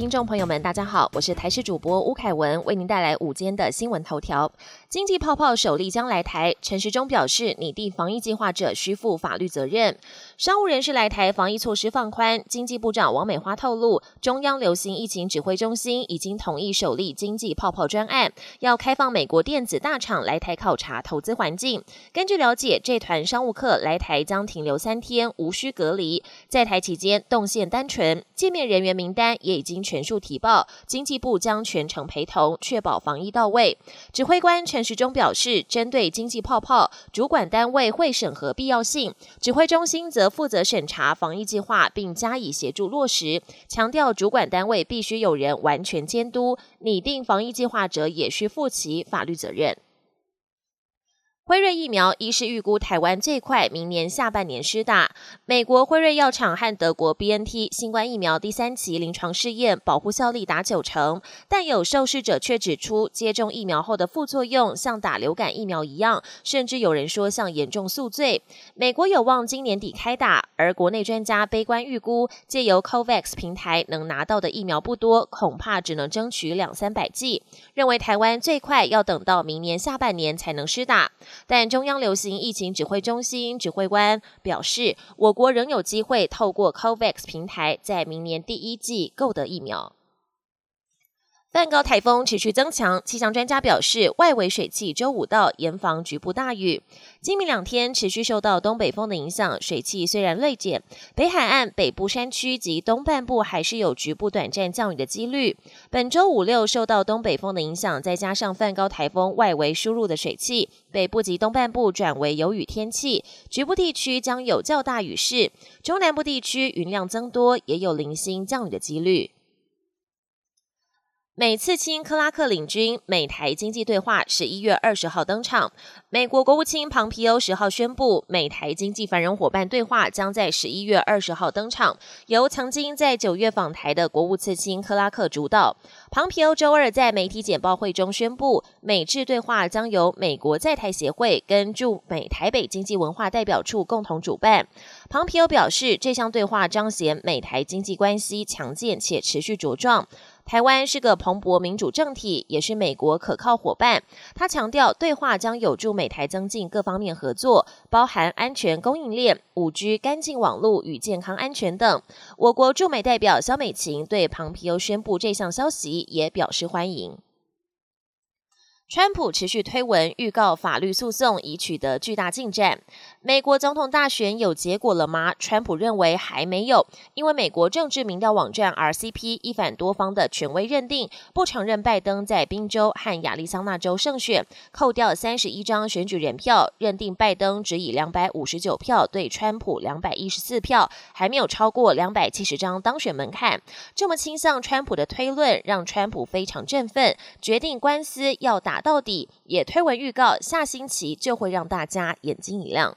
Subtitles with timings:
[0.00, 4.50] 听众朋友们，大家好，我是台视主播吴凯文，为您带来午间的新闻头条。
[4.88, 9.98] 经济泡泡首例将来台，陈时中表示，拟定防疫计划者需负法律责任。
[10.38, 21.84] 商务人士来台防疫措施放宽，经济部长王美花透露，中央流行疫情指挥中心已经同意首例经济泡泡专案，要开放美国电子大厂来台考察投资环境。
[22.10, 33.78] 根据了解，这团商务客来台将停留三天，无需隔离，在台期间动线单纯，见面人员名单也已经全数提报，经济部将全程陪同，确保防疫到位。
[34.12, 34.80] 指挥官陈。
[34.90, 43.40] 时中表示，针对经济泡泡，主管单位会审核必要性，指挥中心则负责审查防疫计划，并加以协助落实。
[43.68, 49.76] 强调主管单位必须有人完全监督，拟定防疫计划者也需负起法律责任。
[51.42, 55.10] 辉瑞疫苗一是预估台湾最快明年下半年施打。
[55.46, 68.42] 美国辉瑞药厂和德国 B N T 新冠疫苗第三期临床试验保护效力达九成，但有受试者却指出，接种疫苗后的副作用像打流感疫苗一样，甚至有人说像严重宿醉。
[68.74, 77.42] 美国有望今年底开打，而国内专家悲观预估，借由 COVAX 平台能拿到的疫苗不多，恐怕只能争取两三百剂，
[77.74, 81.10] 认为台湾最快要等到明年下半年才能施打。
[81.46, 89.92] 但中央流行疫情指挥中心指挥官表示，我国仍有机会透过 COVAX 平台，在明年第一季购得疫苗。
[91.52, 96.80] 半高台风持续增强，气象专家表示，外围水汽周五到，严防局部大雨。
[97.20, 100.80] 今明两天持续受到东北风的影响，水汽虽然锐减，
[101.16, 105.56] 北海岸北部山区及东半部还是有局部短暂降雨的几率。
[105.90, 115.50] 本周五六受到东北风的影响，再加上梵高台风外围输入的水汽，北部及东半部转为有雨天气，局部地区将有较大雨势。
[115.82, 119.32] 中南部地区云量增多，也有零星降雨的几率。
[121.40, 125.72] 美次卿克拉克领军美台经济对话十一月二十号登场。
[126.10, 131.96] 美国国务卿庞皮欧十号宣布，美台经济繁荣伙伴对话将在十一月二十号登场，
[132.26, 135.74] 由曾经在九月访台的国务次卿克拉克主导。
[136.10, 144.68] 庞皮欧周二在媒体简报会中宣布，美制对话将由美国在台协会跟驻美台北经济文化代表处共同主办。
[145.12, 150.06] 庞皮欧表示，这项对话彰显美台经济关系强健且持续茁壮。
[150.44, 154.04] 台湾是个蓬勃民主政体，也是美国可靠伙伴。
[154.36, 162.00] 他强调，对话将有助美台增进各方面合作，包含安全供应链、五 G、干净网络与健康安全等。
[162.36, 167.18] 我国驻美代表肖美琴对庞皮欧宣布这项消息也表示欢迎。
[168.92, 172.80] 川普持续推文预告法律诉讼已取得巨大进展。
[173.20, 175.32] 美国总统大选有结果了吗？
[175.38, 176.84] 川普认为还没有，
[177.14, 193.62] 因为美国政治民调网站 RCP 一反多方的权威认定，不承认拜登在宾州和亚利桑那州胜选，扣掉三十一张选举人票，认定拜登只以两百五十九票对川普两百一十四票，还没有超过两百七十张当选门槛。
[193.94, 202.96] 这么倾向川普的推论，让川普非常振奋，决定官司要打到底也推文预告，下星期就会让大家眼睛一亮。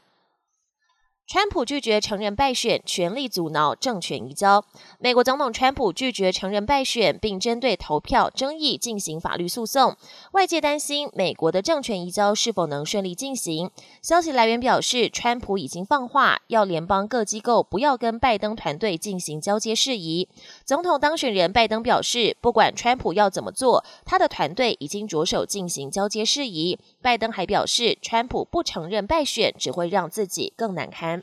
[1.25, 4.63] 川普拒绝承认败选，全力阻挠政权移交。
[4.99, 9.95] 美国总统川普拒绝承认败选，并针对投票争议进行法律诉讼。
[10.33, 13.71] 外界担心美国的政权移交是否能顺利进行。
[14.01, 20.27] 消息来源表示，川普已经放话，要联邦各机构不要跟拜登团队进行交接事宜。
[20.65, 26.77] 总统当选人拜登表示，不管川普要怎么做，他的团队已经着手进行交接事宜。
[27.01, 31.22] 拜登还表示，川普不承认败选，只会让自己更难堪。